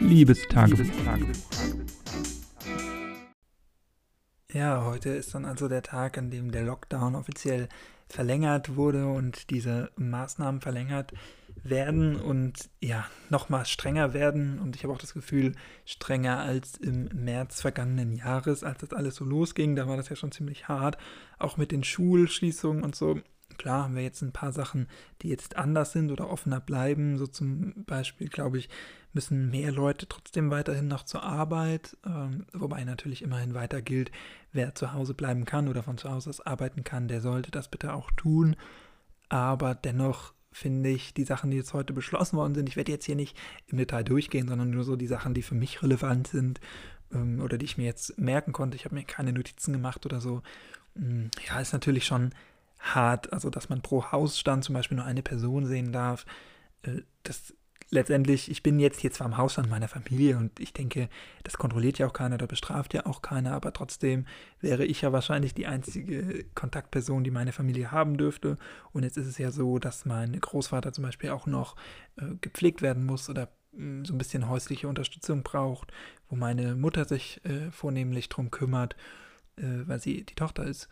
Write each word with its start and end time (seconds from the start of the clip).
Liebestagebuch. 0.00 0.86
Ja, 4.52 4.84
heute 4.84 5.10
ist 5.10 5.34
dann 5.34 5.44
also 5.44 5.68
der 5.68 5.82
Tag, 5.82 6.18
an 6.18 6.30
dem 6.30 6.50
der 6.50 6.64
Lockdown 6.64 7.14
offiziell 7.14 7.68
verlängert 8.08 8.74
wurde 8.76 9.06
und 9.06 9.50
diese 9.50 9.90
Maßnahmen 9.96 10.60
verlängert 10.60 11.12
werden 11.62 12.16
und 12.16 12.70
ja, 12.80 13.06
nochmal 13.28 13.66
strenger 13.66 14.12
werden. 14.12 14.58
Und 14.58 14.74
ich 14.74 14.82
habe 14.82 14.92
auch 14.92 14.98
das 14.98 15.14
Gefühl, 15.14 15.54
strenger 15.84 16.40
als 16.40 16.76
im 16.78 17.08
März 17.14 17.60
vergangenen 17.60 18.12
Jahres, 18.12 18.64
als 18.64 18.80
das 18.80 18.92
alles 18.92 19.14
so 19.14 19.24
losging. 19.24 19.76
Da 19.76 19.86
war 19.86 19.96
das 19.96 20.08
ja 20.08 20.16
schon 20.16 20.32
ziemlich 20.32 20.66
hart, 20.66 20.98
auch 21.38 21.56
mit 21.56 21.70
den 21.70 21.84
Schulschließungen 21.84 22.82
und 22.82 22.96
so. 22.96 23.20
Klar 23.60 23.82
haben 23.82 23.94
wir 23.94 24.02
jetzt 24.02 24.22
ein 24.22 24.32
paar 24.32 24.52
Sachen, 24.52 24.88
die 25.20 25.28
jetzt 25.28 25.56
anders 25.56 25.92
sind 25.92 26.10
oder 26.10 26.30
offener 26.30 26.60
bleiben. 26.60 27.18
So 27.18 27.26
zum 27.26 27.84
Beispiel, 27.84 28.30
glaube 28.30 28.56
ich, 28.56 28.70
müssen 29.12 29.50
mehr 29.50 29.70
Leute 29.70 30.08
trotzdem 30.08 30.50
weiterhin 30.50 30.88
noch 30.88 31.02
zur 31.02 31.22
Arbeit, 31.24 31.94
ähm, 32.06 32.46
wobei 32.54 32.82
natürlich 32.84 33.20
immerhin 33.20 33.52
weiter 33.52 33.82
gilt, 33.82 34.12
wer 34.50 34.74
zu 34.74 34.94
Hause 34.94 35.12
bleiben 35.12 35.44
kann 35.44 35.68
oder 35.68 35.82
von 35.82 35.98
zu 35.98 36.08
Hause 36.08 36.30
aus 36.30 36.40
arbeiten 36.40 36.84
kann, 36.84 37.06
der 37.06 37.20
sollte 37.20 37.50
das 37.50 37.68
bitte 37.68 37.92
auch 37.92 38.10
tun. 38.12 38.56
Aber 39.28 39.74
dennoch 39.74 40.32
finde 40.50 40.88
ich 40.88 41.12
die 41.12 41.24
Sachen, 41.24 41.50
die 41.50 41.58
jetzt 41.58 41.74
heute 41.74 41.92
beschlossen 41.92 42.38
worden 42.38 42.54
sind, 42.54 42.66
ich 42.66 42.76
werde 42.76 42.92
jetzt 42.92 43.04
hier 43.04 43.14
nicht 43.14 43.36
im 43.66 43.76
Detail 43.76 44.04
durchgehen, 44.04 44.48
sondern 44.48 44.70
nur 44.70 44.84
so 44.84 44.96
die 44.96 45.06
Sachen, 45.06 45.34
die 45.34 45.42
für 45.42 45.54
mich 45.54 45.82
relevant 45.82 46.28
sind 46.28 46.60
ähm, 47.12 47.42
oder 47.42 47.58
die 47.58 47.66
ich 47.66 47.76
mir 47.76 47.84
jetzt 47.84 48.18
merken 48.18 48.54
konnte. 48.54 48.76
Ich 48.76 48.86
habe 48.86 48.94
mir 48.94 49.04
keine 49.04 49.34
Notizen 49.34 49.74
gemacht 49.74 50.06
oder 50.06 50.22
so. 50.22 50.40
Hm, 50.96 51.30
ja, 51.46 51.60
ist 51.60 51.74
natürlich 51.74 52.06
schon 52.06 52.32
hart, 52.80 53.32
also 53.32 53.50
dass 53.50 53.68
man 53.68 53.82
pro 53.82 54.10
Hausstand 54.10 54.64
zum 54.64 54.74
Beispiel 54.74 54.96
nur 54.96 55.06
eine 55.06 55.22
Person 55.22 55.66
sehen 55.66 55.92
darf. 55.92 56.26
Äh, 56.82 57.02
das 57.22 57.54
letztendlich, 57.90 58.50
ich 58.50 58.62
bin 58.62 58.78
jetzt 58.78 59.00
hier 59.00 59.10
zwar 59.10 59.26
im 59.26 59.36
Hausstand 59.36 59.68
meiner 59.68 59.88
Familie 59.88 60.36
und 60.36 60.58
ich 60.60 60.72
denke, 60.72 61.08
das 61.42 61.58
kontrolliert 61.58 61.98
ja 61.98 62.06
auch 62.06 62.12
keiner, 62.12 62.38
da 62.38 62.46
bestraft 62.46 62.94
ja 62.94 63.06
auch 63.06 63.20
keiner, 63.20 63.52
aber 63.52 63.72
trotzdem 63.72 64.26
wäre 64.60 64.84
ich 64.84 65.02
ja 65.02 65.12
wahrscheinlich 65.12 65.54
die 65.54 65.66
einzige 65.66 66.44
Kontaktperson, 66.54 67.24
die 67.24 67.30
meine 67.30 67.52
Familie 67.52 67.90
haben 67.90 68.16
dürfte. 68.16 68.58
Und 68.92 69.02
jetzt 69.02 69.16
ist 69.16 69.26
es 69.26 69.38
ja 69.38 69.50
so, 69.50 69.78
dass 69.78 70.04
mein 70.04 70.38
Großvater 70.38 70.92
zum 70.92 71.02
Beispiel 71.02 71.30
auch 71.30 71.46
noch 71.46 71.76
äh, 72.16 72.34
gepflegt 72.40 72.80
werden 72.80 73.04
muss 73.04 73.28
oder 73.28 73.48
äh, 73.72 74.04
so 74.04 74.14
ein 74.14 74.18
bisschen 74.18 74.48
häusliche 74.48 74.88
Unterstützung 74.88 75.42
braucht, 75.42 75.92
wo 76.28 76.36
meine 76.36 76.76
Mutter 76.76 77.04
sich 77.04 77.44
äh, 77.44 77.70
vornehmlich 77.72 78.28
drum 78.28 78.50
kümmert, 78.52 78.94
äh, 79.56 79.62
weil 79.86 80.00
sie 80.00 80.24
die 80.24 80.34
Tochter 80.36 80.64
ist. 80.64 80.88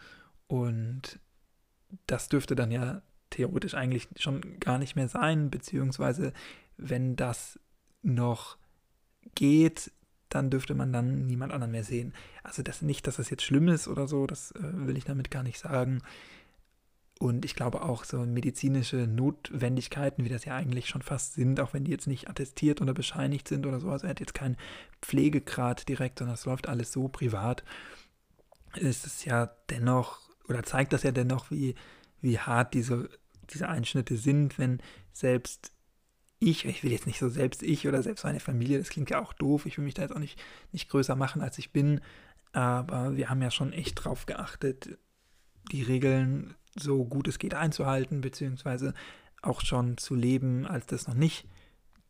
Und 0.49 1.21
das 2.06 2.28
dürfte 2.28 2.55
dann 2.55 2.70
ja 2.70 3.03
theoretisch 3.31 3.75
eigentlich 3.75 4.08
schon 4.17 4.58
gar 4.61 4.78
nicht 4.78 4.97
mehr 4.97 5.08
sein, 5.08 5.50
beziehungsweise 5.50 6.33
wenn 6.77 7.17
das 7.17 7.58
noch 8.03 8.56
geht, 9.34 9.91
dann 10.28 10.50
dürfte 10.50 10.75
man 10.75 10.92
dann 10.92 11.27
niemand 11.27 11.53
anderen 11.53 11.72
mehr 11.72 11.84
sehen. 11.84 12.14
Also 12.42 12.62
das 12.62 12.83
nicht, 12.83 13.06
dass 13.06 13.16
das 13.16 13.31
jetzt 13.31 13.42
schlimm 13.42 13.69
ist 13.69 13.89
oder 13.89 14.06
so, 14.06 14.27
das 14.27 14.53
äh, 14.53 14.86
will 14.86 14.97
ich 14.97 15.05
damit 15.05 15.31
gar 15.31 15.42
nicht 15.42 15.59
sagen. 15.59 16.03
Und 17.19 17.44
ich 17.44 17.56
glaube 17.56 17.83
auch 17.83 18.05
so 18.05 18.19
medizinische 18.19 19.09
Notwendigkeiten, 19.09 20.25
wie 20.25 20.28
das 20.28 20.44
ja 20.44 20.55
eigentlich 20.55 20.89
schon 20.89 21.03
fast 21.03 21.34
sind, 21.34 21.59
auch 21.59 21.75
wenn 21.75 21.84
die 21.84 21.91
jetzt 21.91 22.06
nicht 22.06 22.28
attestiert 22.28 22.81
oder 22.81 22.94
bescheinigt 22.94 23.48
sind 23.48 23.66
oder 23.66 23.81
so, 23.81 23.91
also 23.91 24.06
er 24.06 24.11
hat 24.11 24.20
jetzt 24.20 24.34
keinen 24.34 24.56
Pflegegrad 25.03 25.89
direkt, 25.89 26.20
sondern 26.20 26.34
es 26.34 26.44
läuft 26.44 26.69
alles 26.69 26.92
so 26.92 27.09
privat, 27.09 27.64
ist 28.77 29.05
es 29.05 29.25
ja 29.25 29.50
dennoch, 29.69 30.28
oder 30.49 30.63
zeigt 30.63 30.93
das 30.93 31.03
ja 31.03 31.13
dennoch, 31.13 31.51
wie, 31.51 31.75
wie 32.21 32.39
hart 32.39 32.75
diese, 32.75 33.09
diese 33.51 33.69
Einschnitte 33.69 34.17
sind, 34.17 34.59
wenn 34.59 34.81
selbst 35.13 35.73
ich, 36.41 36.65
ich 36.65 36.85
will 36.85 36.93
jetzt 36.93 37.07
nicht 37.07 37.19
so 37.19 37.29
selbst 37.29 37.63
ich 37.63 37.89
oder 37.89 38.03
selbst 38.03 38.25
meine 38.25 38.41
Familie, 38.41 38.79
das 38.79 38.91
klingt 38.91 39.11
ja 39.11 39.21
auch 39.21 39.33
doof, 39.33 39.67
ich 39.67 39.77
will 39.77 39.85
mich 39.85 39.95
da 39.95 40.03
jetzt 40.03 40.15
auch 40.15 40.21
nicht, 40.21 40.41
nicht 40.73 40.89
größer 40.89 41.17
machen, 41.17 41.43
als 41.43 41.59
ich 41.59 41.73
bin, 41.73 42.01
aber 42.53 43.17
wir 43.17 43.29
haben 43.29 43.43
ja 43.43 43.51
schon 43.51 43.73
echt 43.73 44.05
drauf 44.05 44.27
geachtet, 44.27 44.99
die 45.73 45.83
Regeln 45.83 46.55
so 46.75 47.05
gut 47.05 47.28
es 47.28 47.39
geht 47.39 47.55
einzuhalten, 47.55 48.21
beziehungsweise 48.21 48.95
auch 49.43 49.61
schon 49.61 49.99
zu 49.99 50.15
leben, 50.15 50.67
als 50.67 50.87
das 50.87 51.09
noch 51.09 51.15
nicht 51.15 51.47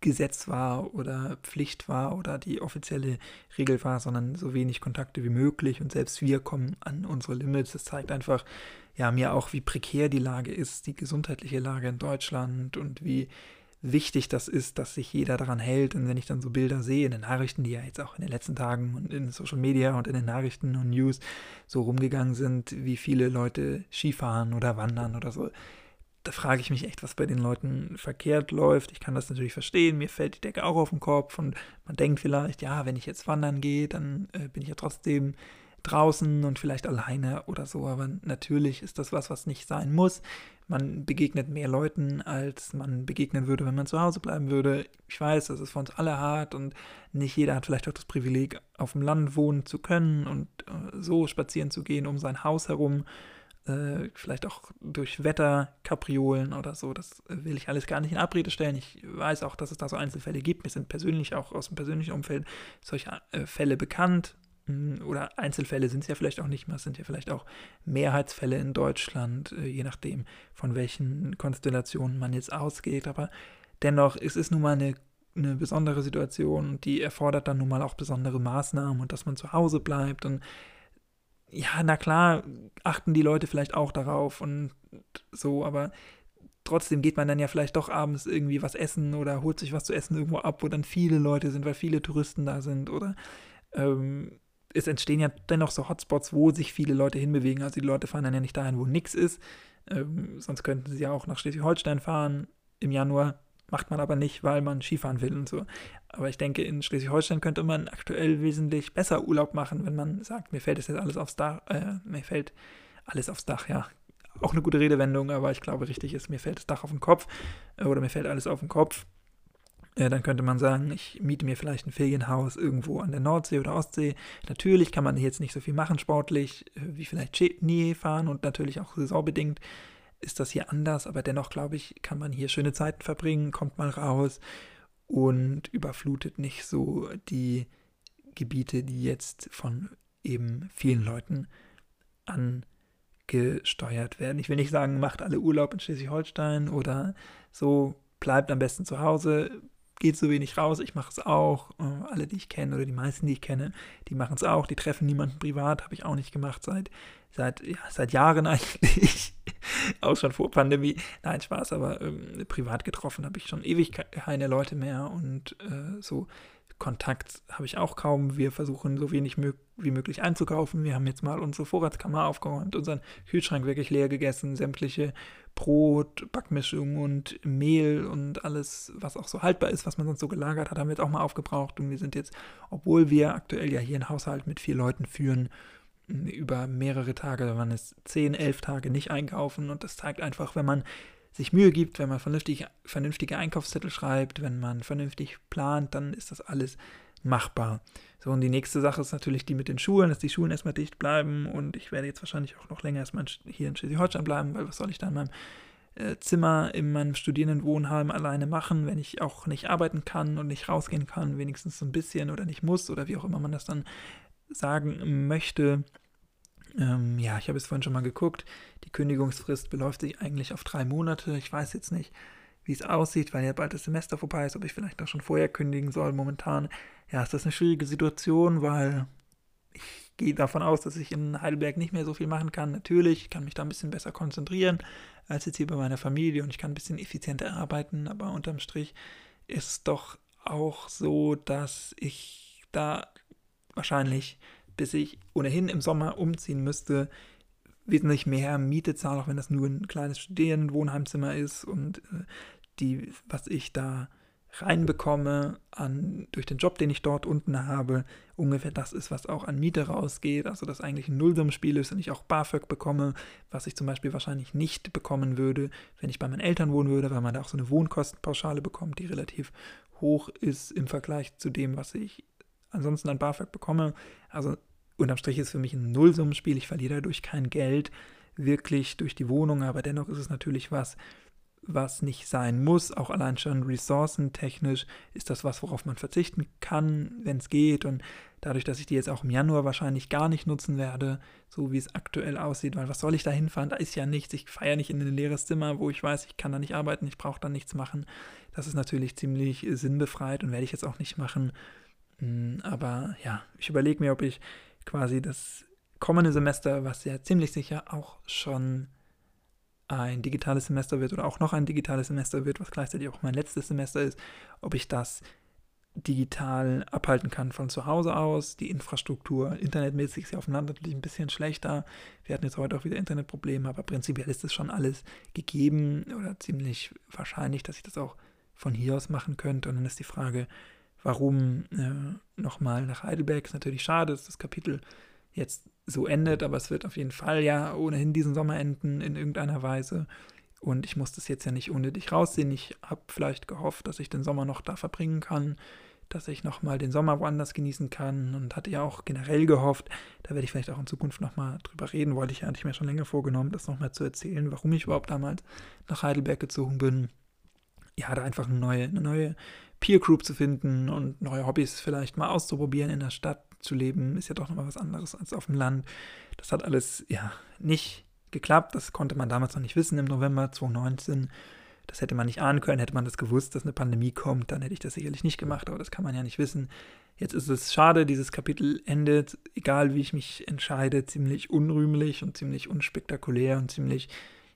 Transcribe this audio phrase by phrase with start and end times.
[0.01, 3.19] Gesetz war oder Pflicht war oder die offizielle
[3.57, 7.73] Regel war, sondern so wenig Kontakte wie möglich und selbst wir kommen an unsere Limits.
[7.73, 8.45] Das zeigt einfach
[8.97, 13.29] ja mir auch, wie prekär die Lage ist, die gesundheitliche Lage in Deutschland und wie
[13.81, 15.95] wichtig das ist, dass sich jeder daran hält.
[15.95, 18.23] Und wenn ich dann so Bilder sehe in den Nachrichten, die ja jetzt auch in
[18.23, 21.21] den letzten Tagen und in Social Media und in den Nachrichten und News
[21.67, 25.51] so rumgegangen sind, wie viele Leute Skifahren oder wandern oder so,
[26.25, 28.93] da frage ich mich echt, was bei den Leuten verkehrt läuft.
[28.93, 31.56] Ich kann das natürlich verstehen, mir fällt die Decke auch auf den Kopf und
[31.87, 35.34] man denkt vielleicht, ja, wenn ich jetzt wandern gehe, dann äh, bin ich ja trotzdem
[35.83, 40.23] draußen und vielleicht alleine oder so, aber natürlich ist das was, was nicht sein muss.
[40.67, 44.85] Man begegnet mehr Leuten, als man begegnen würde, wenn man zu Hause bleiben würde.
[45.09, 46.75] Ich weiß, das ist für uns alle hart und
[47.12, 51.00] nicht jeder hat vielleicht auch das Privileg, auf dem Land wohnen zu können und äh,
[51.00, 53.05] so spazieren zu gehen um sein Haus herum.
[53.69, 56.95] Äh, vielleicht auch durch Wetterkapriolen oder so.
[56.95, 58.77] Das will ich alles gar nicht in Abrede stellen.
[58.77, 60.65] Ich weiß auch, dass es da so Einzelfälle gibt.
[60.65, 62.47] Mir sind persönlich auch aus dem persönlichen Umfeld
[62.83, 64.37] solche äh, Fälle bekannt
[65.05, 67.47] oder Einzelfälle sind es ja vielleicht auch nicht mehr, es sind ja vielleicht auch
[67.84, 73.09] Mehrheitsfälle in Deutschland, äh, je nachdem, von welchen Konstellationen man jetzt ausgeht.
[73.09, 73.31] Aber
[73.83, 74.95] dennoch ist es nun mal eine,
[75.35, 79.37] eine besondere Situation und die erfordert dann nun mal auch besondere Maßnahmen und dass man
[79.37, 80.27] zu Hause bleibt.
[80.27, 80.43] Und
[81.51, 82.45] ja, na klar,
[82.85, 84.71] achten die Leute vielleicht auch darauf und
[85.33, 85.93] so, aber
[86.65, 89.85] trotzdem geht man dann ja vielleicht doch abends irgendwie was essen oder holt sich was
[89.85, 93.17] zu essen irgendwo ab, wo dann viele Leute sind, weil viele Touristen da sind oder
[93.73, 94.41] ähm,
[94.75, 97.63] es entstehen ja dennoch so Hotspots, wo sich viele Leute hinbewegen.
[97.63, 99.43] Also die Leute fahren dann ja nicht dahin, wo nichts ist.
[99.91, 102.49] Ähm, sonst könnten sie ja auch nach Schleswig-Holstein fahren
[102.81, 103.41] im Januar.
[103.71, 105.67] Macht man aber nicht, weil man Skifahren will und so.
[106.09, 110.53] Aber ich denke, in Schleswig-Holstein könnte man aktuell wesentlich besser Urlaub machen, wenn man sagt,
[110.53, 112.53] mir fällt es jetzt alles aufs Dach, äh, mir fällt
[113.05, 113.87] alles aufs Dach, ja.
[114.41, 117.01] Auch eine gute Redewendung, aber ich glaube, richtig ist, mir fällt das Dach auf den
[117.01, 117.27] Kopf
[117.77, 119.05] äh, oder mir fällt alles auf den Kopf.
[119.99, 123.59] Ja, dann könnte man sagen, ich miete mir vielleicht ein Ferienhaus irgendwo an der Nordsee
[123.59, 124.15] oder Ostsee.
[124.49, 128.44] Natürlich kann man jetzt nicht so viel machen sportlich, äh, wie vielleicht Schnee fahren und
[128.44, 129.61] natürlich auch saisonbedingt
[130.20, 133.79] ist das hier anders, aber dennoch glaube ich, kann man hier schöne Zeiten verbringen, kommt
[133.79, 134.41] mal raus
[135.06, 137.67] und überflutet nicht so die
[138.35, 139.91] Gebiete, die jetzt von
[140.23, 141.49] eben vielen Leuten
[142.26, 144.38] angesteuert werden.
[144.38, 147.15] Ich will nicht sagen, macht alle Urlaub in Schleswig-Holstein oder
[147.53, 149.62] so, bleibt am besten zu Hause,
[149.99, 151.70] geht so wenig raus, ich mache es auch.
[151.79, 153.73] Äh, alle, die ich kenne oder die meisten, die ich kenne,
[154.09, 154.67] die machen es auch.
[154.67, 156.91] Die treffen niemanden privat, habe ich auch nicht gemacht seit,
[157.31, 159.35] seit, ja, seit Jahren eigentlich.
[160.01, 160.97] auch schon vor Pandemie.
[161.23, 166.01] Nein, Spaß, aber ähm, privat getroffen habe ich schon ewig keine Leute mehr und äh,
[166.01, 166.27] so
[166.79, 168.37] Kontakt habe ich auch kaum.
[168.37, 170.83] Wir versuchen so wenig mö wie möglich einzukaufen.
[170.83, 175.13] Wir haben jetzt mal unsere Vorratskammer aufgeräumt, unseren Kühlschrank wirklich leer gegessen, sämtliche
[175.55, 180.27] Brot, Backmischung und Mehl und alles, was auch so haltbar ist, was man sonst so
[180.27, 181.79] gelagert hat, haben wir jetzt auch mal aufgebraucht.
[181.79, 182.33] Und wir sind jetzt,
[182.71, 185.49] obwohl wir aktuell ja hier einen Haushalt mit vier Leuten führen,
[186.08, 189.70] über mehrere Tage, wenn man es zehn, elf Tage nicht einkaufen.
[189.70, 190.84] Und das zeigt einfach, wenn man
[191.32, 196.31] sich Mühe gibt, wenn man vernünftig, vernünftige Einkaufszettel schreibt, wenn man vernünftig plant, dann ist
[196.31, 196.78] das alles
[197.22, 197.81] machbar.
[198.20, 200.75] So, und die nächste Sache ist natürlich die mit den Schulen, dass die Schulen erstmal
[200.75, 204.55] dicht bleiben und ich werde jetzt wahrscheinlich auch noch länger erstmal hier in Schleswig-Holstein bleiben,
[204.55, 205.31] weil was soll ich da in meinem
[205.94, 210.69] äh, Zimmer in meinem Studierendenwohnheim alleine machen, wenn ich auch nicht arbeiten kann und nicht
[210.69, 213.64] rausgehen kann, wenigstens so ein bisschen oder nicht muss oder wie auch immer man das
[213.64, 213.84] dann
[214.50, 215.85] sagen möchte.
[216.79, 218.45] Ähm, ja, ich habe es vorhin schon mal geguckt.
[218.85, 221.37] Die Kündigungsfrist beläuft sich eigentlich auf drei Monate.
[221.37, 222.12] Ich weiß jetzt nicht,
[222.65, 225.21] wie es aussieht, weil ja bald das Semester vorbei ist, ob ich vielleicht auch schon
[225.21, 226.12] vorher kündigen soll.
[226.12, 226.69] Momentan,
[227.11, 229.06] ja, ist das eine schwierige Situation, weil
[229.73, 232.73] ich gehe davon aus, dass ich in Heidelberg nicht mehr so viel machen kann.
[232.73, 234.79] Natürlich, ich kann mich da ein bisschen besser konzentrieren
[235.29, 238.59] als jetzt hier bei meiner Familie und ich kann ein bisschen effizienter arbeiten, aber unterm
[238.59, 238.94] Strich
[239.47, 243.06] ist doch auch so, dass ich da
[243.79, 244.39] wahrscheinlich
[244.79, 247.11] bis ich ohnehin im Sommer umziehen müsste,
[247.85, 252.25] wesentlich mehr Miete zahle, auch wenn das nur ein kleines Studentenwohnheimzimmer ist und äh,
[252.81, 254.09] die, was ich da
[254.61, 258.05] reinbekomme an, durch den Job, den ich dort unten habe,
[258.35, 260.47] ungefähr das ist, was auch an Miete rausgeht.
[260.47, 263.13] Also das eigentlich ein Nullsummspiel ist und ich auch BAföG bekomme,
[263.51, 265.71] was ich zum Beispiel wahrscheinlich nicht bekommen würde,
[266.01, 268.99] wenn ich bei meinen Eltern wohnen würde, weil man da auch so eine Wohnkostenpauschale bekommt,
[269.01, 269.53] die relativ
[270.01, 272.25] hoch ist im Vergleich zu dem, was ich
[272.70, 273.94] ansonsten an BAföG bekomme.
[274.29, 274.56] Also
[274.97, 276.56] unterm Strich ist für mich ein Nullsummenspiel.
[276.56, 277.91] Ich verliere dadurch kein Geld
[278.37, 280.97] wirklich durch die Wohnung, aber dennoch ist es natürlich was,
[281.62, 282.93] was nicht sein muss.
[282.93, 287.85] Auch allein schon ressourcentechnisch ist das was, worauf man verzichten kann, wenn es geht.
[287.85, 288.03] Und
[288.41, 291.79] dadurch, dass ich die jetzt auch im Januar wahrscheinlich gar nicht nutzen werde, so wie
[291.79, 293.69] es aktuell aussieht, weil was soll ich da hinfahren?
[293.69, 294.32] Da ist ja nichts.
[294.32, 297.06] Ich feiere nicht in ein leeres Zimmer, wo ich weiß, ich kann da nicht arbeiten,
[297.06, 298.06] ich brauche da nichts machen.
[298.55, 301.53] Das ist natürlich ziemlich sinnbefreit und werde ich jetzt auch nicht machen.
[302.19, 304.41] Hm, aber ja, ich überlege mir, ob ich
[304.85, 305.65] quasi das
[305.99, 308.88] kommende Semester, was ja ziemlich sicher auch schon
[309.88, 313.35] ein digitales Semester wird oder auch noch ein digitales Semester wird, was gleichzeitig auch mein
[313.35, 314.19] letztes Semester ist,
[314.61, 315.23] ob ich das
[315.94, 318.56] digital abhalten kann von zu Hause aus.
[318.56, 321.85] Die Infrastruktur internetmäßig ist ja aufeinander natürlich ein bisschen schlechter.
[322.25, 325.03] Wir hatten jetzt heute auch wieder Internetprobleme, aber prinzipiell ist das schon alles
[325.35, 328.17] gegeben oder ziemlich wahrscheinlich, dass ich das auch
[328.55, 329.69] von hier aus machen könnte.
[329.69, 330.47] Und dann ist die Frage,
[331.03, 333.47] warum äh, nochmal nach Heidelberg.
[333.47, 334.81] Ist natürlich schade, dass das Kapitel
[335.33, 339.17] jetzt so endet, aber es wird auf jeden Fall ja ohnehin diesen Sommer enden in
[339.17, 340.06] irgendeiner Weise.
[340.61, 342.50] Und ich muss das jetzt ja nicht unnötig raussehen.
[342.50, 345.56] Ich habe vielleicht gehofft, dass ich den Sommer noch da verbringen kann,
[346.09, 349.89] dass ich nochmal den Sommer woanders genießen kann und hatte ja auch generell gehofft,
[350.23, 352.75] da werde ich vielleicht auch in Zukunft nochmal drüber reden, wollte ich ja eigentlich mir
[352.75, 355.43] schon länger vorgenommen, das nochmal zu erzählen, warum ich überhaupt damals
[355.89, 357.09] nach Heidelberg gezogen bin.
[357.97, 359.37] Ja, da einfach eine neue, eine neue
[359.81, 364.17] Peer Group zu finden und neue Hobbys vielleicht mal auszuprobieren in der Stadt zu leben,
[364.17, 365.87] ist ja doch nochmal was anderes als auf dem Land.
[366.37, 368.75] Das hat alles ja nicht geklappt.
[368.75, 371.31] Das konnte man damals noch nicht wissen im November 2019.
[371.87, 372.79] Das hätte man nicht ahnen können.
[372.79, 375.69] Hätte man das gewusst, dass eine Pandemie kommt, dann hätte ich das sicherlich nicht gemacht,
[375.69, 376.69] aber das kann man ja nicht wissen.
[377.17, 382.37] Jetzt ist es schade, dieses Kapitel endet, egal wie ich mich entscheide, ziemlich unrühmlich und
[382.37, 384.08] ziemlich unspektakulär und ziemlich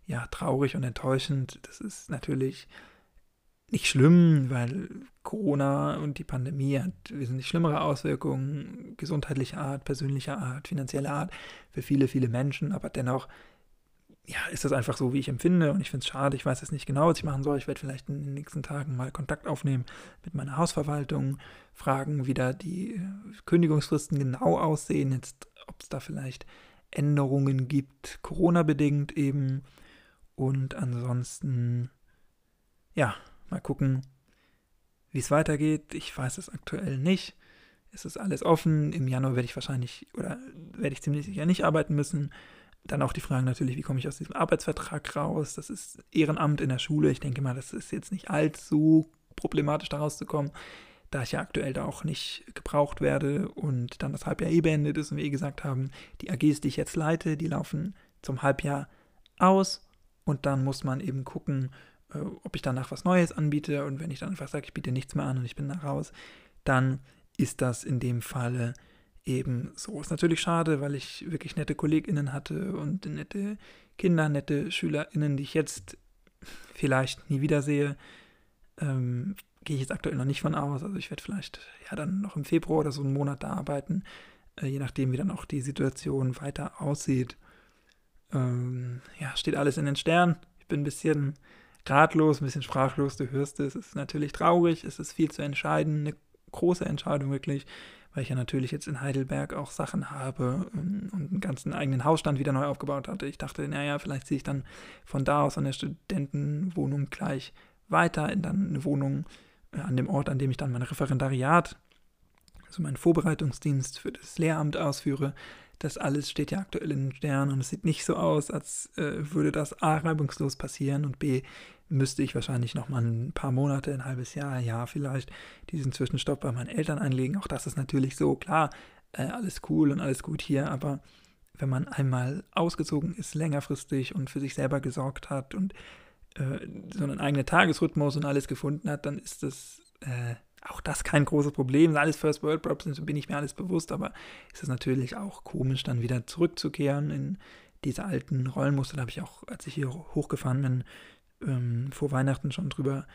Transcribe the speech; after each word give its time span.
ja, 0.07 0.27
traurig 0.31 0.77
und 0.77 0.85
enttäuschend. 0.85 1.59
Das 1.63 1.81
ist 1.81 2.11
natürlich 2.11 2.69
nicht 3.73 3.87
schlimm, 3.87 4.51
weil 4.51 4.89
Corona 5.23 5.97
und 5.97 6.19
die 6.19 6.25
Pandemie 6.25 6.79
hat 6.79 6.93
wesentlich 7.11 7.49
schlimmere 7.49 7.81
Auswirkungen, 7.81 8.95
gesundheitlicher 8.99 9.59
Art, 9.59 9.85
persönlicher 9.85 10.39
Art, 10.39 10.69
finanzieller 10.69 11.13
Art 11.13 11.33
für 11.71 11.83
viele, 11.83 12.07
viele 12.07 12.29
Menschen. 12.29 12.73
Aber 12.73 12.91
dennoch, 12.91 13.29
ja, 14.27 14.39
ist 14.53 14.65
das 14.65 14.73
einfach 14.73 14.97
so, 14.97 15.13
wie 15.13 15.19
ich 15.19 15.29
empfinde. 15.29 15.73
Und 15.73 15.81
ich 15.81 15.91
finde 15.91 16.05
es 16.05 16.09
schade. 16.09 16.37
Ich 16.37 16.45
weiß 16.45 16.61
jetzt 16.61 16.73
nicht 16.73 16.87
genau, 16.87 17.09
was 17.09 17.19
ich 17.19 17.25
machen 17.25 17.43
soll. 17.43 17.57
Ich 17.57 17.67
werde 17.67 17.81
vielleicht 17.81 18.09
in 18.09 18.23
den 18.23 18.35
nächsten 18.35 18.63
Tagen 18.63 18.95
mal 18.97 19.11
Kontakt 19.11 19.47
aufnehmen 19.47 19.87
mit 20.25 20.35
meiner 20.35 20.59
Hausverwaltung, 20.59 21.39
fragen, 21.73 22.27
wie 22.27 22.35
da 22.35 22.53
die 22.53 23.01
Kündigungsfristen 23.47 24.19
genau 24.19 24.59
aussehen. 24.59 25.13
Jetzt, 25.13 25.49
ob 25.67 25.81
es 25.81 25.89
da 25.89 25.99
vielleicht 25.99 26.47
Änderungen 26.91 27.69
gibt, 27.69 28.19
Corona-bedingt 28.23 29.13
eben. 29.13 29.63
Und 30.35 30.75
ansonsten, 30.75 31.91
ja, 32.95 33.15
Mal 33.53 33.61
gucken, 33.61 34.01
wie 35.11 35.19
es 35.19 35.31
weitergeht. 35.31 35.93
Ich 35.93 36.17
weiß 36.17 36.39
es 36.39 36.49
aktuell 36.49 36.97
nicht. 36.97 37.37
Es 37.93 38.07
ist 38.07 38.17
alles 38.17 38.43
offen. 38.43 38.95
Im 38.95 39.09
Januar 39.09 39.37
werde 39.37 39.45
ich 39.45 39.55
wahrscheinlich 39.55 40.07
oder 40.15 40.39
werde 40.55 40.95
ich 40.95 41.03
ziemlich 41.03 41.27
sicher 41.27 41.45
nicht 41.45 41.63
arbeiten 41.63 41.95
müssen. 41.95 42.33
Dann 42.85 43.03
auch 43.03 43.13
die 43.13 43.21
Frage 43.21 43.45
natürlich, 43.45 43.77
wie 43.77 43.83
komme 43.83 43.99
ich 43.99 44.09
aus 44.09 44.17
diesem 44.17 44.35
Arbeitsvertrag 44.35 45.15
raus? 45.15 45.53
Das 45.53 45.69
ist 45.69 46.03
Ehrenamt 46.13 46.63
in 46.63 46.71
der 46.71 46.79
Schule. 46.79 47.11
Ich 47.11 47.21
denke 47.21 47.43
mal, 47.43 47.55
das 47.55 47.75
ist 47.75 47.93
jetzt 47.93 48.11
nicht 48.11 48.31
allzu 48.31 49.13
problematisch, 49.37 49.91
da 49.91 49.99
rauszukommen, 49.99 50.51
da 51.11 51.23
ich 51.23 51.33
ja 51.33 51.41
aktuell 51.41 51.75
da 51.75 51.85
auch 51.85 52.05
nicht 52.05 52.47
gebraucht 52.55 53.03
werde 53.03 53.51
und 53.51 54.03
dann 54.03 54.13
das 54.13 54.25
Halbjahr 54.25 54.51
eh 54.51 54.63
beendet 54.63 54.97
ist 54.97 55.11
und 55.11 55.19
wir 55.19 55.25
eh 55.25 55.31
gesagt 55.31 55.63
haben, 55.63 55.91
die 56.23 56.31
AGs, 56.31 56.63
die 56.63 56.69
ich 56.69 56.77
jetzt 56.77 56.97
leite, 56.97 57.37
die 57.37 57.49
laufen 57.49 57.95
zum 58.23 58.41
Halbjahr 58.41 58.89
aus 59.39 59.87
und 60.25 60.47
dann 60.47 60.65
muss 60.65 60.85
man 60.85 61.01
eben 61.01 61.27
gucken, 61.27 61.71
äh, 62.15 62.19
ob 62.19 62.57
ich 62.57 62.63
danach 62.63 62.91
was 62.91 63.05
Neues 63.05 63.33
anbiete 63.33 63.85
und 63.85 64.01
wenn 64.01 64.11
ich 64.11 64.21
dann 64.21 64.31
einfach 64.31 64.49
sage, 64.49 64.67
ich 64.67 64.75
biete 64.75 64.93
nichts 64.93 65.15
mehr 65.15 65.27
an 65.27 65.39
und 65.39 65.45
ich 65.45 65.57
bin 65.57 65.69
da 65.69 65.77
raus, 65.77 66.13
dann 66.65 67.01
ist 67.37 67.61
das 67.61 67.85
in 67.85 68.01
dem 68.01 68.23
Falle 68.23 68.75
eben 69.25 69.73
so. 69.75 70.01
Ist 70.01 70.11
natürlich 70.11 70.41
schade, 70.41 70.81
weil 70.81 70.95
ich 70.95 71.31
wirklich 71.31 71.57
nette 71.57 71.75
KollegInnen 71.75 72.33
hatte 72.33 72.73
und 72.73 73.07
nette 73.07 73.57
Kinder, 73.99 74.29
nette 74.29 74.71
SchülerInnen, 74.71 75.37
die 75.37 75.45
ich 75.45 75.55
jetzt 75.55 75.97
vielleicht 76.75 77.31
nie 77.31 77.41
wiedersehe. 77.41 77.97
Ähm, 78.79 79.37
gehe 79.65 79.77
ich 79.77 79.81
jetzt 79.81 79.93
aktuell 79.93 80.17
noch 80.17 80.25
nicht 80.25 80.41
von 80.41 80.55
aus. 80.55 80.83
Also 80.83 80.97
ich 80.97 81.11
werde 81.11 81.23
vielleicht 81.23 81.61
ja 81.89 81.97
dann 81.97 82.21
noch 82.21 82.37
im 82.37 82.45
Februar 82.45 82.81
oder 82.81 82.93
so 82.93 83.03
einen 83.03 83.13
Monat 83.13 83.43
da 83.43 83.51
arbeiten, 83.51 84.03
äh, 84.61 84.67
je 84.67 84.79
nachdem, 84.79 85.13
wie 85.13 85.17
dann 85.17 85.31
auch 85.31 85.45
die 85.45 85.61
Situation 85.61 86.41
weiter 86.41 86.81
aussieht. 86.81 87.37
Ähm, 88.33 89.03
ja, 89.21 89.37
steht 89.37 89.57
alles 89.57 89.77
in 89.77 89.85
den 89.85 89.97
Sternen. 89.97 90.37
Ich 90.59 90.67
bin 90.67 90.81
ein 90.81 90.85
bisschen 90.85 91.35
ratlos, 91.87 92.41
ein 92.41 92.45
bisschen 92.45 92.63
sprachlos. 92.63 93.17
Du 93.17 93.31
hörst 93.31 93.61
es. 93.61 93.75
Es 93.75 93.89
ist 93.89 93.97
natürlich 93.97 94.33
traurig. 94.33 94.85
Es 94.85 94.99
ist 94.99 95.13
viel 95.13 95.31
zu 95.31 95.43
entscheiden. 95.43 96.07
Eine 96.07 96.17
große 96.53 96.85
Entscheidung 96.85 97.31
wirklich, 97.31 97.67
weil 98.15 98.23
ich 98.23 98.29
ja 98.29 98.37
natürlich 98.37 98.71
jetzt 98.71 98.87
in 98.87 99.01
Heidelberg 99.01 99.55
auch 99.55 99.71
Sachen 99.71 100.11
habe 100.11 100.71
ähm, 100.75 101.09
und 101.13 101.31
einen 101.31 101.41
ganzen 101.41 101.73
eigenen 101.73 102.05
Hausstand 102.05 102.39
wieder 102.39 102.53
neu 102.53 102.67
aufgebaut 102.67 103.09
hatte. 103.09 103.27
Ich 103.27 103.39
dachte, 103.39 103.67
naja, 103.67 103.99
vielleicht 103.99 104.27
ziehe 104.27 104.37
ich 104.37 104.43
dann 104.43 104.65
von 105.05 105.25
da 105.25 105.43
aus 105.43 105.59
an 105.59 105.65
der 105.65 105.73
Studentenwohnung 105.73 107.07
gleich 107.11 107.53
weiter 107.89 108.31
in 108.33 108.43
dann 108.43 108.69
eine 108.69 108.85
Wohnung 108.85 109.27
äh, 109.73 109.81
an 109.81 109.97
dem 109.97 110.09
Ort, 110.09 110.29
an 110.29 110.39
dem 110.39 110.51
ich 110.51 110.57
dann 110.57 110.73
mein 110.73 110.83
Referendariat, 110.83 111.77
also 112.67 112.83
meinen 112.83 112.97
Vorbereitungsdienst 112.97 113.99
für 113.99 114.13
das 114.13 114.39
Lehramt 114.39 114.77
ausführe. 114.77 115.35
Das 115.83 115.99
alles 115.99 116.31
steht 116.31 116.53
ja 116.53 116.61
aktuell 116.61 116.93
in 116.93 117.09
den 117.09 117.17
Sternen 117.17 117.51
und 117.51 117.59
es 117.59 117.71
sieht 117.71 117.85
nicht 117.85 118.05
so 118.05 118.15
aus, 118.15 118.53
als 118.53 118.89
äh, 118.97 119.15
würde 119.35 119.51
das 119.51 119.83
A 119.83 119.97
reibungslos 119.97 120.55
passieren 120.55 121.05
und 121.05 121.19
B 121.19 121.43
müsste 121.89 122.23
ich 122.23 122.37
wahrscheinlich 122.37 122.77
noch 122.77 122.89
mal 122.89 123.03
ein 123.03 123.33
paar 123.33 123.51
Monate, 123.51 123.93
ein 123.93 124.05
halbes 124.05 124.37
Jahr, 124.37 124.61
ja 124.61 124.87
vielleicht 124.87 125.33
diesen 125.71 125.91
Zwischenstopp 125.91 126.41
bei 126.41 126.53
meinen 126.53 126.69
Eltern 126.69 127.01
einlegen. 127.01 127.37
Auch 127.37 127.49
das 127.49 127.67
ist 127.67 127.77
natürlich 127.77 128.15
so, 128.15 128.37
klar, 128.37 128.71
äh, 129.11 129.25
alles 129.25 129.61
cool 129.69 129.91
und 129.91 129.99
alles 129.99 130.23
gut 130.23 130.41
hier, 130.41 130.71
aber 130.71 131.01
wenn 131.59 131.69
man 131.69 131.89
einmal 131.89 132.45
ausgezogen 132.53 133.17
ist, 133.17 133.35
längerfristig 133.35 134.15
und 134.15 134.31
für 134.31 134.39
sich 134.39 134.55
selber 134.55 134.81
gesorgt 134.81 135.31
hat 135.31 135.53
und 135.53 135.75
äh, 136.37 136.65
so 136.95 137.03
einen 137.03 137.19
eigenen 137.19 137.45
Tagesrhythmus 137.45 138.15
und 138.15 138.25
alles 138.25 138.47
gefunden 138.47 138.89
hat, 138.89 139.05
dann 139.05 139.19
ist 139.19 139.43
das 139.43 139.81
äh, 139.99 140.37
auch 140.69 140.81
das 140.81 141.05
kein 141.05 141.25
großes 141.25 141.53
Problem. 141.53 141.97
Alles 141.97 142.17
First 142.17 142.43
World 142.43 142.63
Problems 142.63 143.05
bin 143.05 143.17
ich 143.17 143.29
mir 143.29 143.37
alles 143.37 143.55
bewusst, 143.55 143.93
aber 143.93 144.13
ist 144.53 144.63
es 144.63 144.69
natürlich 144.69 145.17
auch 145.17 145.45
komisch, 145.45 145.83
dann 145.83 146.03
wieder 146.03 146.27
zurückzukehren 146.27 147.11
in 147.11 147.39
diese 147.85 148.05
alten 148.05 148.47
Rollenmuster. 148.47 148.97
Da 148.97 149.03
habe 149.03 149.11
ich 149.11 149.21
auch, 149.21 149.43
als 149.49 149.67
ich 149.67 149.75
hier 149.75 149.91
hochgefahren 149.91 150.63
bin, 150.63 150.85
ähm, 151.43 151.91
vor 151.93 152.13
Weihnachten 152.13 152.53
schon 152.53 152.69
drüber 152.69 153.07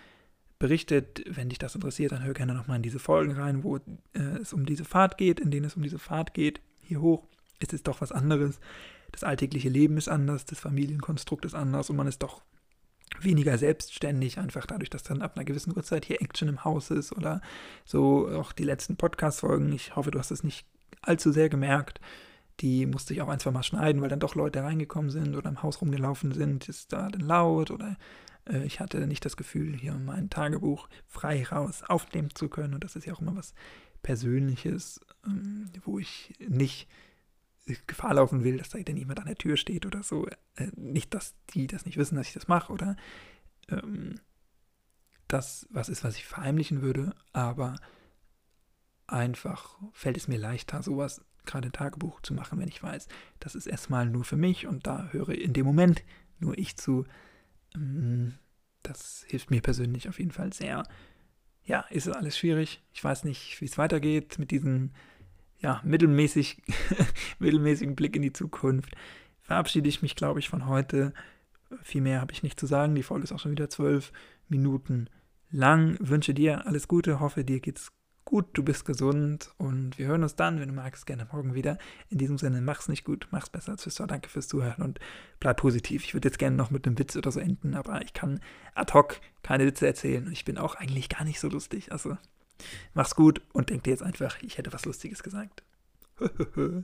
berichtet. 0.60 1.24
Wenn 1.28 1.50
dich 1.50 1.60
das 1.60 1.76
interessiert, 1.76 2.12
dann 2.12 2.24
hör 2.24 2.34
gerne 2.34 2.54
nochmal 2.54 2.78
in 2.78 2.84
diese 2.84 3.00
Folgen 3.00 3.34
rein, 3.34 3.64
wo 3.64 3.78
äh, 3.78 4.20
es 4.42 4.54
um 4.54 4.66
diese 4.66 4.86
Fahrt 4.86 5.18
geht, 5.18 5.40
in 5.40 5.52
denen 5.52 5.66
es 5.66 5.76
um 5.76 5.84
diese 5.84 6.00
Fahrt 6.00 6.34
geht. 6.34 6.62
Hier 6.82 7.02
hoch 7.02 7.28
ist 7.60 7.74
es 7.74 7.84
doch 7.84 8.02
was 8.02 8.12
anderes. 8.12 8.60
Das 9.12 9.24
alltägliche 9.24 9.70
Leben 9.70 9.98
ist 9.98 10.10
anders, 10.10 10.46
das 10.46 10.60
Familienkonstrukt 10.60 11.46
ist 11.46 11.56
anders 11.56 11.90
und 11.90 11.96
man 11.96 12.08
ist 12.08 12.24
doch 12.24 12.42
weniger 13.24 13.58
selbstständig, 13.58 14.40
einfach 14.40 14.66
dadurch, 14.66 14.90
dass 14.90 15.04
dann 15.04 15.22
ab 15.22 15.34
einer 15.36 15.46
gewissen 15.46 15.76
Uhrzeit 15.76 16.06
hier 16.06 16.22
Action 16.22 16.48
im 16.48 16.64
Haus 16.64 16.92
ist 16.92 17.12
oder 17.12 17.42
so 17.86 18.28
auch 18.30 18.52
die 18.52 18.64
letzten 18.64 18.96
Podcast-Folgen. 18.96 19.72
Ich 19.74 19.96
hoffe, 19.96 20.12
du 20.12 20.20
hast 20.20 20.32
es 20.32 20.44
nicht 20.44 20.66
allzu 21.02 21.32
sehr 21.32 21.50
gemerkt. 21.50 22.00
Die 22.60 22.86
musste 22.86 23.14
ich 23.14 23.22
auch 23.22 23.28
ein, 23.28 23.40
zwei 23.40 23.52
Mal 23.52 23.64
schneiden, 23.64 24.02
weil 24.02 24.10
dann 24.10 24.20
doch 24.20 24.36
Leute 24.36 24.64
reingekommen 24.64 25.12
sind 25.12 25.36
oder 25.36 25.50
im 25.50 25.62
Haus 25.62 25.82
rumgelaufen 25.82 26.32
sind. 26.32 26.68
Ist 26.70 26.92
da 26.92 27.10
denn 27.10 27.22
laut 27.22 27.72
oder 27.72 27.98
äh, 28.50 28.64
ich 28.66 28.80
hatte 28.80 29.06
nicht 29.08 29.26
das 29.26 29.38
Gefühl, 29.38 29.76
hier 29.76 29.94
mein 29.94 30.30
Tagebuch 30.30 30.88
frei 31.06 31.44
raus 31.44 31.84
aufnehmen 31.88 32.30
zu 32.34 32.50
können. 32.50 32.74
Und 32.74 32.84
das 32.84 32.96
ist 32.96 33.06
ja 33.06 33.14
auch 33.14 33.22
immer 33.22 33.36
was 33.36 33.54
Persönliches, 34.02 35.02
ähm, 35.26 35.70
wo 35.84 36.00
ich 36.00 36.34
nicht 36.40 36.88
Gefahr 37.88 38.14
laufen 38.14 38.44
will, 38.44 38.58
dass 38.58 38.70
da 38.70 38.80
denn 38.80 38.98
jemand 38.98 39.20
an 39.20 39.28
der 39.28 39.36
Tür 39.36 39.58
steht 39.58 39.86
oder 39.86 40.04
so. 40.04 40.28
Äh, 40.56 40.72
nicht, 40.76 41.14
dass 41.14 41.36
die 41.54 41.68
das 41.68 41.86
nicht 41.86 41.98
wissen, 41.98 42.16
dass 42.16 42.28
ich 42.28 42.34
das 42.34 42.48
mache 42.48 42.72
oder 42.72 42.96
ähm, 43.70 44.16
das 45.28 45.68
was 45.70 45.90
ist, 45.90 46.04
was 46.04 46.16
ich 46.16 46.26
verheimlichen 46.26 46.82
würde, 46.82 47.14
aber 47.34 47.76
einfach 49.08 49.78
fällt 49.94 50.18
es 50.18 50.28
mir 50.28 50.38
leichter, 50.38 50.82
sowas 50.84 51.22
gerade 51.46 51.72
Tagebuch 51.72 52.22
zu 52.22 52.34
machen, 52.34 52.60
wenn 52.60 52.68
ich 52.68 52.84
weiß, 52.84 53.08
das 53.40 53.56
ist 53.56 53.68
erstmal 53.68 54.06
nur 54.06 54.26
für 54.26 54.38
mich 54.38 54.68
und 54.68 54.86
da 54.86 55.10
höre 55.12 55.30
in 55.30 55.54
dem 55.54 55.66
Moment 55.66 56.04
nur 56.40 56.58
ich 56.58 56.78
zu. 56.78 57.06
Ähm, 57.76 58.36
das 58.84 59.26
hilft 59.28 59.52
mir 59.52 59.62
persönlich 59.62 60.08
auf 60.08 60.20
jeden 60.20 60.32
Fall 60.32 60.54
sehr. 60.54 60.84
Ja, 61.64 61.82
ist 61.90 62.08
alles 62.08 62.38
schwierig. 62.38 62.82
Ich 62.94 63.04
weiß 63.04 63.24
nicht, 63.26 63.60
wie 63.60 63.66
es 63.66 63.78
weitergeht 63.78 64.40
mit 64.40 64.52
diesen 64.52 64.94
ja, 65.60 65.82
mittelmäßig, 65.84 66.62
mittelmäßigen 67.40 67.96
Blick 67.96 68.16
in 68.16 68.22
die 68.22 68.34
Zukunft 68.34 68.96
verabschiede 69.42 69.90
ich 69.90 70.02
mich, 70.02 70.16
glaube 70.16 70.40
ich, 70.40 70.50
von 70.50 70.68
heute. 70.68 71.14
Viel 71.82 72.02
mehr 72.02 72.22
habe 72.22 72.34
ich 72.34 72.44
nicht 72.44 72.60
zu 72.60 72.66
sagen. 72.66 72.96
Die 72.96 73.04
Folge 73.04 73.24
ist 73.24 73.32
auch 73.32 73.40
schon 73.40 73.52
wieder 73.52 73.70
zwölf 73.70 74.12
Minuten 74.50 75.10
lang. 75.50 75.98
Wünsche 76.00 76.34
dir 76.34 76.68
alles 76.68 76.88
Gute, 76.88 77.20
hoffe 77.20 77.44
dir 77.44 77.60
geht's 77.60 77.92
gut, 78.26 78.48
du 78.54 78.62
bist 78.62 78.84
gesund 78.84 79.54
und 79.58 79.98
wir 79.98 80.08
hören 80.08 80.22
uns 80.22 80.36
dann, 80.36 80.60
wenn 80.60 80.68
du 80.68 80.76
magst, 80.76 81.06
gerne 81.06 81.26
morgen 81.32 81.56
wieder. 81.56 81.78
In 82.10 82.18
diesem 82.18 82.38
Sinne, 82.38 82.60
mach's 82.60 82.90
nicht 82.90 83.06
gut, 83.06 83.30
mach's 83.32 83.50
besser 83.50 83.72
als 83.72 83.84
Tschüss, 83.84 83.96
danke 83.96 84.28
fürs 84.28 84.50
Zuhören 84.50 84.84
und 84.84 85.00
bleib 85.40 85.62
positiv. 85.62 86.04
Ich 86.04 86.14
würde 86.14 86.28
jetzt 86.28 86.38
gerne 86.38 86.58
noch 86.58 86.70
mit 86.70 86.86
einem 86.86 87.00
Witz 87.00 87.16
oder 87.16 87.32
so 87.32 87.40
enden, 87.40 87.74
aber 87.74 88.02
ich 88.02 88.12
kann 88.14 88.42
ad 88.76 88.94
hoc 88.94 89.22
keine 89.44 89.66
Witze 89.66 89.88
erzählen 89.88 90.28
und 90.28 90.34
ich 90.34 90.44
bin 90.44 90.58
auch 90.58 90.76
eigentlich 90.76 91.08
gar 91.08 91.24
nicht 91.24 91.40
so 91.40 91.48
lustig. 91.48 91.94
Also 91.94 92.18
Mach's 92.94 93.16
gut 93.16 93.42
und 93.54 93.70
denk 93.70 93.84
dir 93.84 93.92
jetzt 93.92 94.04
einfach, 94.04 94.42
ich 94.42 94.58
hätte 94.58 94.74
was 94.74 94.86
Lustiges 94.86 95.24
gesagt. 95.24 95.64